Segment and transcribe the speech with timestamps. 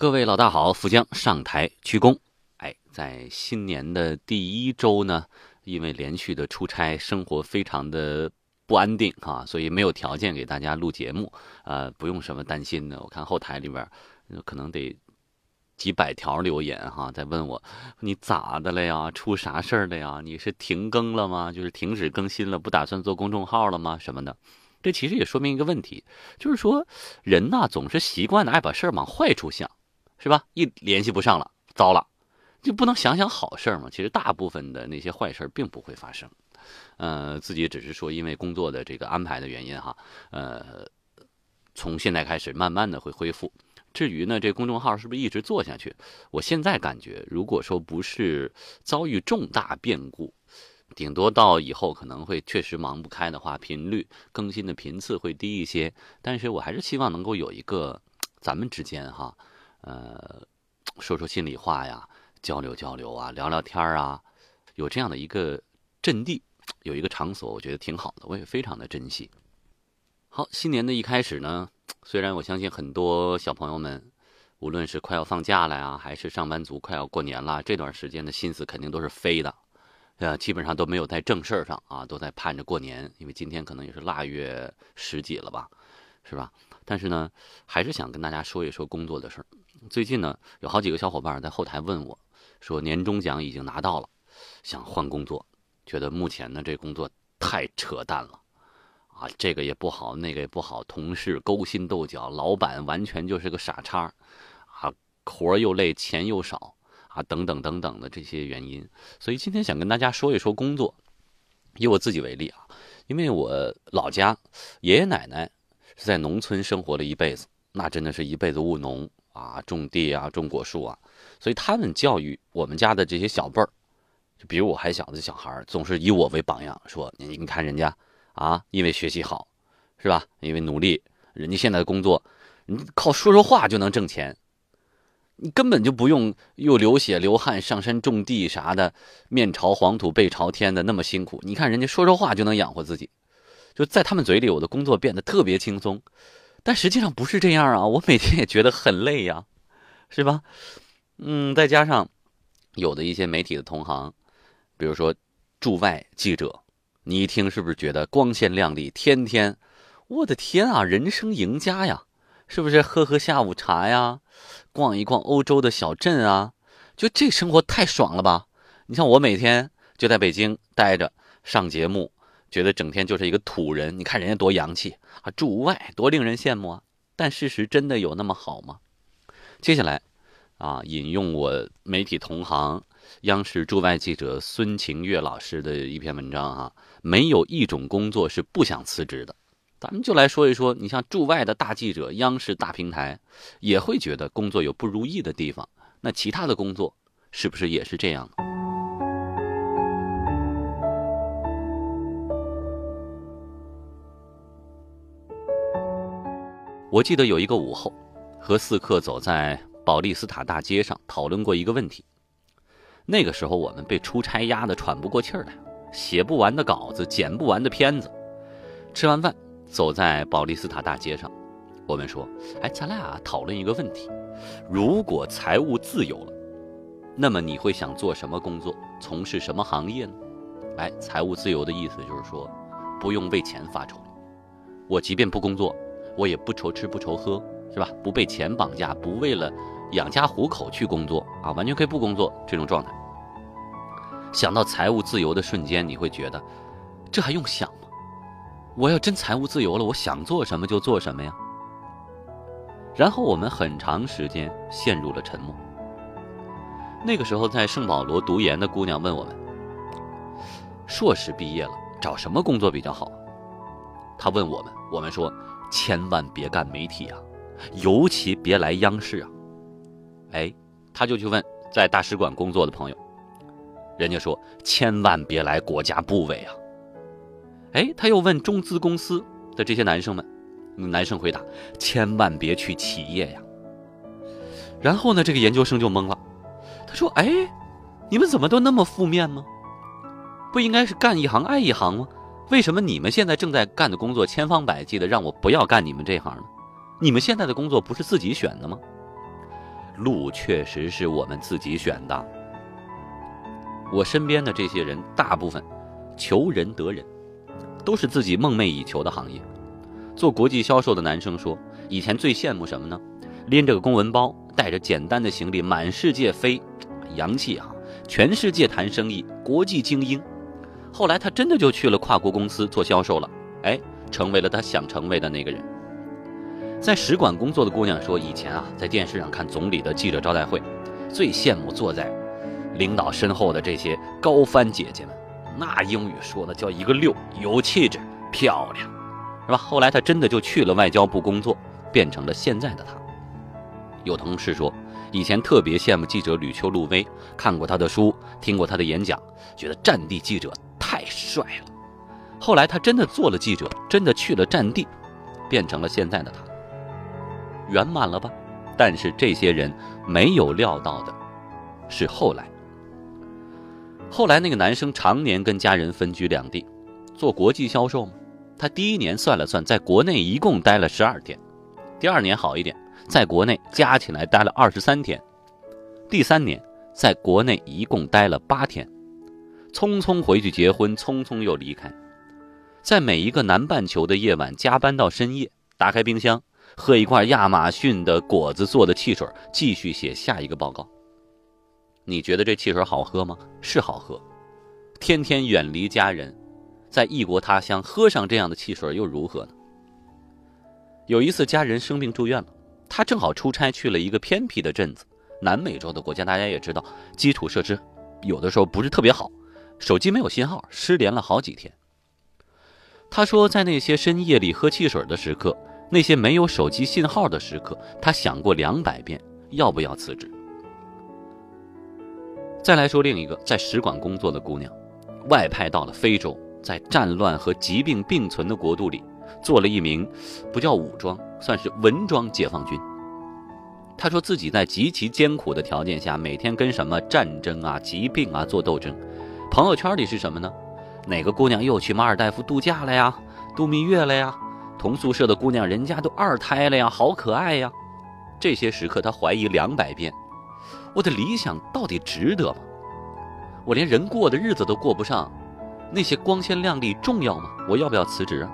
[0.00, 2.16] 各位老大好，富江上台鞠躬。
[2.58, 5.26] 哎，在新年的第一周呢，
[5.64, 8.30] 因为连续的出差，生活非常的
[8.64, 11.32] 不安定啊，所以没有条件给大家录节目。
[11.64, 13.84] 呃，不用什么担心的，我看后台里边
[14.44, 14.96] 可能得
[15.76, 17.60] 几百条留言哈，在问我
[17.98, 19.10] 你咋的了呀？
[19.10, 20.20] 出啥事儿了呀？
[20.22, 21.50] 你是停更了吗？
[21.50, 23.98] 就是停止更新了，不打算做公众号了吗？
[23.98, 24.36] 什么的？
[24.80, 26.04] 这其实也说明一个问题，
[26.38, 26.86] 就是说
[27.24, 29.68] 人呐总是习惯的爱把事儿往坏处想，
[30.18, 30.44] 是吧？
[30.54, 32.06] 一联系不上了，糟了，
[32.60, 33.88] 就不能想想好事儿吗？
[33.90, 36.30] 其实大部分的那些坏事儿并不会发生，
[36.96, 39.96] 呃，自己只是说因为工作的这个安排的原因哈，
[40.30, 40.86] 呃，
[41.74, 43.52] 从现在开始慢慢的会恢复。
[43.94, 45.94] 至于呢，这公众号是不是一直做下去？
[46.30, 50.34] 我现在感觉，如果说不是遭遇重大变故。
[50.94, 55.92] 顶多到以后可能会确实忙不开的话，频率更新的频次会低一些。
[56.22, 58.00] 但是我还是希望能够有一个
[58.40, 59.36] 咱们之间哈，
[59.82, 60.42] 呃，
[61.00, 62.06] 说说心里话呀，
[62.42, 64.20] 交流交流啊，聊聊天啊，
[64.74, 65.60] 有这样的一个
[66.02, 66.42] 阵地，
[66.82, 69.30] 有一个场所，我觉得挺好的，我也非常的珍惜。
[70.28, 71.68] 好，新年的一开始呢，
[72.02, 74.10] 虽然我相信很多小朋友们，
[74.58, 79.54] 无论是快要放假了呀，还是上班族快要过年了，这段时间的心思肯定都是飞的。
[80.16, 85.68] 呃，基本上都没有在正事儿上啊，都在盼着过年，因为今天可能也是腊月十几了吧，
[86.24, 86.52] 是吧？
[86.84, 87.30] 但是呢，
[87.64, 89.46] 还是想跟大家说一说工作的事儿。
[89.90, 92.18] 最近呢，有好几个小伙伴在后台问我，
[92.60, 94.08] 说年终奖已经拿到了，
[94.62, 95.44] 想换工作，
[95.86, 98.40] 觉得目前呢这工作太扯淡了，
[99.08, 104.12] 啊，这个也不好，那个也不好，同事勾心斗角，老板完全就是个傻叉，
[104.80, 104.92] 啊，
[105.24, 106.74] 活又累，钱又少。
[107.08, 108.86] 啊，等等等等的这些原因，
[109.18, 110.94] 所以今天想跟大家说一说工作。
[111.76, 112.68] 以我自己为例啊，
[113.08, 114.36] 因为我老家
[114.82, 115.50] 爷爷奶奶
[115.96, 120.98] 是在农村生活了一辈子，那真的是一辈子务农啊，种地啊，种果树啊，
[121.38, 123.68] 所以他们教育我们家的这些小辈儿，
[124.36, 127.96] 就比如我还小的小孩总是以我为榜样，说你你看人家
[128.32, 129.46] 啊，因为学习好，
[129.98, 130.24] 是吧？
[130.40, 131.02] 因为努力，
[131.32, 132.22] 人家现在的工作，
[132.66, 134.36] 你靠说说话就能挣钱。
[135.40, 138.92] 你根本就不用又流血流汗上山种地啥的，
[139.28, 141.38] 面朝黄土背朝天的那么辛苦。
[141.44, 143.08] 你看人家说说话就能养活自己，
[143.72, 146.02] 就在他们嘴里，我的工作变得特别轻松，
[146.62, 147.86] 但实际上不是这样啊！
[147.86, 149.44] 我每天也觉得很累呀，
[150.10, 150.42] 是吧？
[151.18, 152.08] 嗯，再加上
[152.74, 154.12] 有的一些媒体的同行，
[154.76, 155.14] 比如说
[155.60, 156.60] 驻外记者，
[157.04, 158.90] 你一听是不是觉得光鲜亮丽？
[158.90, 159.56] 天天，
[160.08, 162.02] 我的天啊，人生赢家呀！
[162.46, 164.20] 是不是喝喝下午茶呀，
[164.72, 166.52] 逛一逛欧洲的小镇啊？
[166.96, 168.46] 就这生活太爽了吧！
[168.86, 171.12] 你像我每天就在北京待着
[171.44, 172.10] 上节目，
[172.50, 173.98] 觉得整天就是一个土人。
[173.98, 176.82] 你看人家多洋气啊，驻外多令人羡慕啊！
[177.16, 178.78] 但事实真的有那么好吗？
[179.60, 180.00] 接下来，
[180.58, 182.84] 啊，引用我媒体同行、
[183.22, 186.72] 央视驻外记者孙晴月老师的一篇文章哈，
[187.02, 189.34] 没有一种工作是不想辞职的。
[189.80, 193.20] 咱们就来说一说，你像驻外的大记者、央视大平台，
[193.60, 195.68] 也会觉得工作有不如意的地方。
[196.00, 196.96] 那其他的工作
[197.30, 198.47] 是不是也是这样？
[206.90, 207.92] 我记得有一个午后，
[208.40, 212.02] 和四客走在保利斯塔大街上，讨论过一个问题。
[213.04, 215.52] 那个时候，我们被出差压得喘不过气儿来，
[215.92, 218.10] 写不完的稿子，剪不完的片子。
[218.94, 219.34] 吃完饭。
[219.70, 221.30] 走在保利斯塔大街上，
[221.86, 222.26] 我们说
[222.62, 224.08] ：“哎，咱俩讨论一个问题：
[224.70, 226.32] 如果财务自由了，
[227.14, 230.12] 那么你会想做什么工作，从事什么行业呢？”
[230.78, 232.50] 哎，财务自由的意思就是说，
[232.98, 233.98] 不用为钱发愁。
[234.88, 235.76] 我即便不工作，
[236.18, 237.40] 我也不愁吃不愁喝，
[237.72, 237.88] 是吧？
[238.02, 239.50] 不被钱绑架，不为了
[239.92, 242.90] 养家糊口去工作啊，完全可以不工作这种状态。
[244.32, 246.42] 想到财务自由的瞬间，你会觉得，
[247.12, 247.88] 这还用想吗？
[248.74, 251.32] 我要真财务自由了，我想做什么就做什么呀。
[252.94, 255.54] 然后我们很长时间陷入了沉默。
[257.04, 259.36] 那个时候在圣保罗读研的姑娘问我们
[260.86, 261.70] ：“硕士毕业了，
[262.00, 263.08] 找什么工作比较好？”
[264.18, 265.32] 她问我们，我们说
[265.70, 267.18] ：“千万别干媒体啊，
[267.74, 269.28] 尤其别来央视啊。”
[270.32, 270.52] 哎，
[270.92, 271.42] 他就去问
[271.72, 272.96] 在大使馆工作的朋友，
[273.98, 276.52] 人家说：“千万别来国家部委啊。”
[277.72, 279.24] 哎，他又问中资公司
[279.56, 280.24] 的这些男生们，
[280.76, 281.40] 男生回答
[281.78, 283.40] ：“千万别去企业呀。”
[284.80, 286.18] 然后呢，这个研究生就懵了，
[286.86, 287.28] 他说：“哎，
[288.10, 289.44] 你们怎么都那么负面吗？
[290.52, 292.08] 不应该是干一行爱一行吗？
[292.50, 296.42] 为什么你们现在正在干的工作，千方百计的让我不要干你们这行呢？
[296.98, 298.78] 你们现在的工作不是自己选的吗？”
[299.98, 302.26] 路确实是我们自己选的。
[303.92, 305.62] 我身边的这些人，大部分
[306.16, 307.04] 求人得人，
[307.84, 309.38] 都是自己梦寐以求的行业。
[310.16, 311.58] 做国际销售的男生说，
[311.90, 312.98] 以前最羡慕什么呢？
[313.48, 316.60] 拎着个公文包，带着简单的行李，满世界飞，
[317.14, 317.70] 洋气啊！
[318.06, 320.18] 全世界谈生意，国际精英。
[320.92, 323.30] 后来他真的就去了跨国公司做销售了，
[323.62, 323.78] 哎，
[324.10, 325.62] 成为了他想成为的那个人。
[326.80, 330.62] 在使馆工作的姑娘说，以前啊，在电视上看总理的记者招待会，
[331.08, 332.10] 最羡慕坐在
[332.74, 335.14] 领导身后的这些高帆姐姐们，
[335.56, 337.98] 那英语说的叫一个溜，有气质，
[338.30, 338.86] 漂亮，
[339.46, 339.56] 是吧？
[339.56, 341.56] 后来她真的就去了外交部工作，
[341.92, 342.92] 变成了现在的她。
[344.04, 344.72] 有同事说，
[345.10, 347.04] 以前特别羡慕记者吕秋露薇，
[347.36, 349.20] 看过他的书，听过他的演讲，
[349.56, 350.52] 觉得战地记者
[350.88, 351.66] 太帅了。
[352.40, 354.88] 后来他真的做了记者，真的去了战地，
[355.50, 356.40] 变成了现在的他。
[357.70, 358.32] 圆满了吧？
[358.74, 359.70] 但是这些人
[360.06, 361.12] 没有料到的，
[361.90, 362.48] 是后来。
[364.10, 366.64] 后来那个男生常年跟家人分居两地，
[367.14, 368.12] 做国际销售嘛。
[368.56, 371.38] 他第一年算了算，在国内一共待了十二天，
[372.00, 372.74] 第二年好一点，
[373.08, 375.22] 在国内加起来待了二十三天，
[376.08, 376.58] 第三年
[376.94, 378.88] 在国内一共待了八天，
[379.72, 381.92] 匆匆回去结婚，匆匆又离开，
[382.82, 386.42] 在每一个南半球的夜晚加班到深夜，打开冰箱。
[386.76, 390.86] 喝一罐亚马逊的果子做的汽水，继续写下一个报告。
[392.04, 393.36] 你觉得这汽水好喝吗？
[393.60, 394.20] 是好喝。
[395.00, 396.36] 天天远离家人，
[396.90, 399.52] 在异国他乡喝上这样的汽水又如何呢？
[401.06, 402.48] 有一次家人生病住院了，
[402.88, 405.04] 他正好出差去了一个偏僻的镇子，
[405.40, 406.84] 南美洲的国家，大家也知道，
[407.16, 407.78] 基础设施
[408.22, 409.30] 有的时候不是特别好，
[409.78, 411.72] 手机没有信号，失联了好几天。
[413.10, 415.56] 他说，在那些深夜里喝汽水的时刻。
[415.90, 419.18] 那些没有手机信号的时刻，他想过两百遍
[419.52, 420.30] 要不要辞职。
[422.62, 424.70] 再来说另一个在使馆工作的姑娘，
[425.30, 429.02] 外派到了非洲，在战乱和疾病并存的国度里，
[429.42, 430.06] 做了一名
[430.52, 432.78] 不叫武装，算是文装解放军。
[433.96, 438.94] 她说自己在极其艰苦的条件下，每天跟什么战争啊、疾病啊做斗争。
[439.50, 440.52] 朋友圈里是什么呢？
[441.06, 443.14] 哪个姑娘又去马尔代夫度假了呀？
[443.56, 444.36] 度蜜月了呀？
[444.78, 447.72] 同宿舍的姑娘，人家都二胎了呀，好可爱呀！
[448.38, 450.12] 这些时刻，他怀疑两百遍：
[450.94, 452.56] 我的理想到底值得吗？
[453.64, 455.32] 我连人过的日子都过不上，
[455.90, 457.50] 那些光鲜亮丽重要吗？
[457.68, 458.50] 我要不要辞职啊？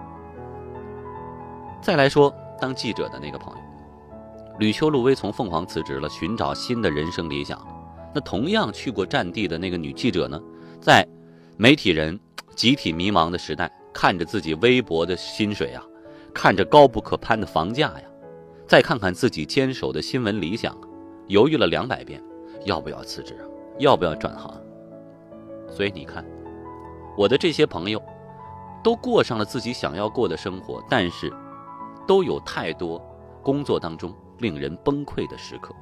[1.83, 3.61] 再来说当记者的那个朋友，
[4.59, 7.59] 吕秋露薇从凤凰辞职了，寻找新的人生理想。
[8.15, 10.41] 那同样去过战地的那个女记者呢，
[10.85, 11.03] 在
[11.57, 12.21] 媒体人
[12.55, 15.83] 集体迷茫的时代，看着自己微薄的薪水啊。
[16.35, 18.03] 看着高不可攀的房价呀，
[18.67, 20.77] 再看看自己坚守的新闻理想，
[21.27, 22.23] 犹豫了两百遍，
[22.67, 23.49] 要不要辞职啊？
[23.79, 24.55] 要不要转行？
[25.71, 26.23] 所以你看，
[27.17, 28.03] 我的这些朋友，
[28.83, 31.33] 都过上了自己想要过的生活，但是，
[32.07, 33.01] 都有太多
[33.43, 35.75] 工作当中令人崩溃的时刻。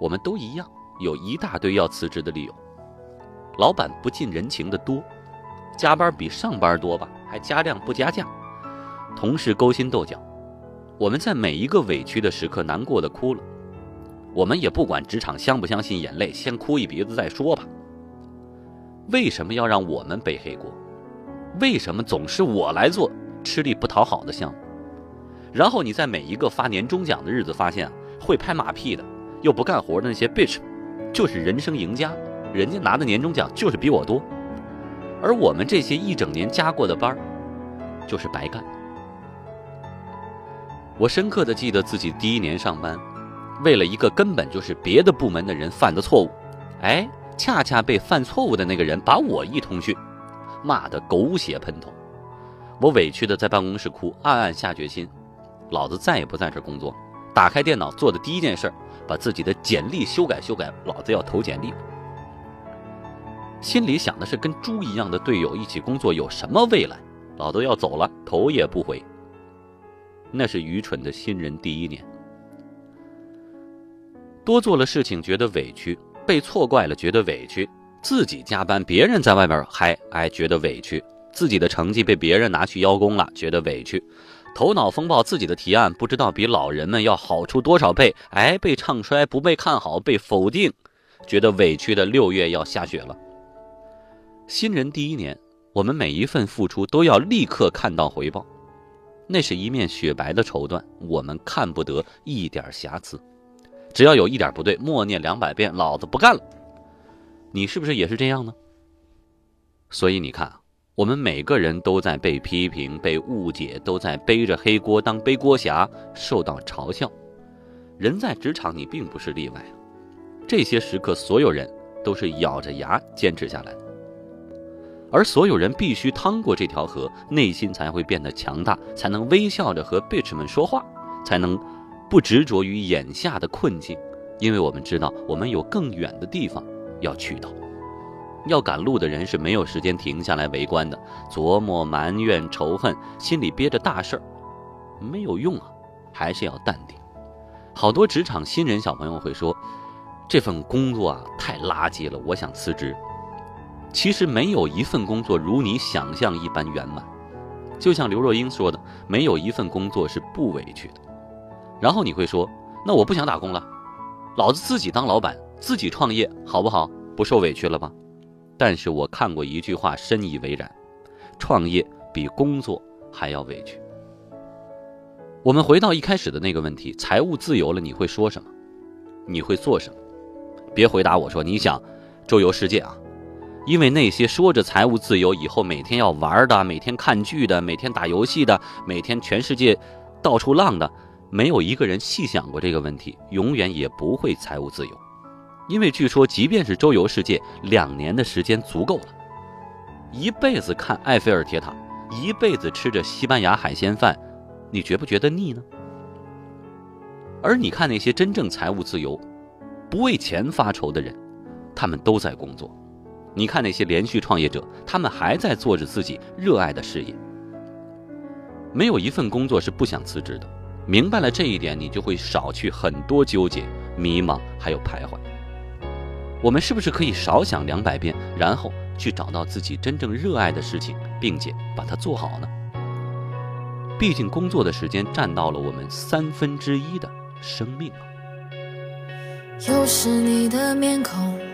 [0.00, 0.68] 我们都一样，
[0.98, 2.52] 有一大堆要辞职的理由。
[3.58, 5.02] 老板不近人情的多，
[5.76, 8.26] 加班比上班多吧，还加量不加价。
[9.16, 10.20] 同事勾心斗角，
[10.98, 13.40] 我们在每一个委屈的时刻难过的哭了，
[14.32, 17.64] 我们也不管职场相不相信眼泪，先哭一鼻子再说吧。
[19.10, 20.72] 为什么要让我们背黑锅？
[21.60, 23.08] 为什么总是我来做
[23.44, 24.58] 吃力不讨好的项目？
[25.52, 27.88] 然后你在每一个发年终奖的日子，发现
[28.20, 29.04] 会拍马屁的
[29.42, 30.58] 又不干活的那些 bitch，
[31.12, 32.12] 就是人生赢家，
[32.54, 34.22] 人家拿的年终奖就是比我多，
[35.20, 37.18] 而我们这些一整年加过的班儿
[38.06, 38.64] 就是白干。
[40.96, 42.96] 我深刻的记得自己第一年上班，
[43.64, 46.30] 为了一个根本就是别的部门的人犯的错误，
[46.80, 49.96] 哎，恰恰被犯错误的那个人把我一通讯，
[50.62, 51.92] 骂得狗血喷头，
[52.80, 55.08] 我委屈的在办公室哭，暗暗下决心，
[55.70, 56.94] 老子再也不在这工作。
[57.34, 58.72] 打开电脑做的第一件事，
[59.08, 61.74] 把自己的简历修改修改，老子要投简历。
[63.64, 66.98] 心里想的是跟猪一样的队友一起工作有什么未来？
[67.38, 69.02] 老子要走了，头也不回。
[70.30, 72.04] 那是愚蠢的新人第一年，
[74.44, 77.66] 多做了事情觉得委屈，被错怪了觉得委屈，
[78.02, 81.02] 自己加班别人在外面嗨哎觉得委屈，
[81.32, 84.02] 自己的成绩被别人拿去邀功了觉得委屈，
[84.54, 90.70] 头脑风暴自己的提案不知道比老人们要好出多少倍哎被唱衰不被看好被否定，
[91.26, 93.16] 觉得委屈的六月要下雪了。
[94.46, 95.38] 新人第一年，
[95.72, 98.44] 我们每一份付出都要立刻看到回报。
[99.26, 103.18] 那是一面雪白的绸缎，我们看不得一点瑕疵。
[103.94, 106.40] 只要有一点不对，默念两百遍，老子不干了。
[107.52, 108.52] 你是不是也是这样呢？
[109.88, 110.52] 所以你看，
[110.94, 117.10] 我们每个人都在被批评、被误解，都在背着黑锅当背锅侠，受到嘲笑。
[117.96, 119.64] 人在职场，你并不是例外。
[120.46, 121.66] 这些时刻，所有人
[122.04, 123.83] 都是咬着牙坚持下来的。
[125.14, 130.84] 而所有人必须趟过这条河，内心才会变得强大，才能微笑着和 bitch 们说话，
[131.24, 131.56] 才能
[132.10, 133.96] 不执着于眼下的困境，
[134.40, 136.64] 因为我们知道我们有更远的地方
[137.00, 137.48] 要去到。
[138.46, 140.98] 要赶路的人是没有时间停下来围观的，
[141.30, 144.22] 琢磨、埋怨、仇恨，心里憋着大事儿，
[144.98, 145.70] 没有用啊，
[146.12, 146.98] 还是要淡定。
[147.72, 149.56] 好多职场新人小朋友会说
[150.28, 152.92] ：“这份工作啊，太垃圾了，我想辞职。”
[153.94, 157.02] 其实没有一份工作如你想象一般圆满，
[157.78, 160.94] 就像刘若英说的，没有一份工作是不委屈的。
[161.80, 162.50] 然后你会说，
[162.84, 163.64] 那我不想打工了，
[164.36, 166.90] 老子自己当老板，自己创业好不好？
[167.16, 167.90] 不受委屈了吧？
[168.58, 170.68] 但是我看过一句话，深以为然：
[171.38, 172.82] 创业比工作
[173.12, 173.80] 还要委屈。
[175.44, 178.48] 我们回到一开始的那个问题，财务自由了，你会说什么？
[179.28, 179.96] 你会做什么？
[180.74, 181.80] 别回答我说你想
[182.26, 182.98] 周游世界啊。
[183.66, 189.78] 因为那些说着财务自由以后每天要玩的、每天看剧的、每天打游戏的、每天全世界
[190.22, 190.90] 到处浪的，
[191.30, 194.98] 没有一个人细想过这个问题，永远也不会财务自由。
[195.66, 199.06] 因为据说，即便是周游世界，两年的时间足够了。
[200.12, 201.74] 一辈子看埃菲尔铁塔，
[202.10, 204.14] 一辈子吃着西班牙海鲜饭，
[204.70, 205.62] 你觉不觉得腻呢？
[207.42, 209.18] 而你看那些真正财务自由、
[209.90, 211.16] 不为钱发愁的人，
[211.74, 212.70] 他们都在工作。
[213.34, 217.14] 你看那些连续创业者，他们还在做着自己热爱的事业。
[218.72, 220.48] 没有一份工作是不想辞职的。
[220.86, 223.64] 明白了这一点，你就会少去很多纠结、
[223.96, 225.18] 迷茫，还有徘徊。
[226.42, 232.48] 我们是不是可以少想两百遍，然后去找到自己真正热爱的事情，并且把它做好呢？
[233.98, 237.10] 毕竟工作的时间占到了我们三分之一的
[237.40, 238.02] 生命啊。
[239.66, 241.53] 又是你的面孔。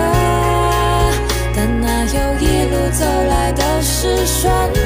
[4.01, 4.80] 是旋。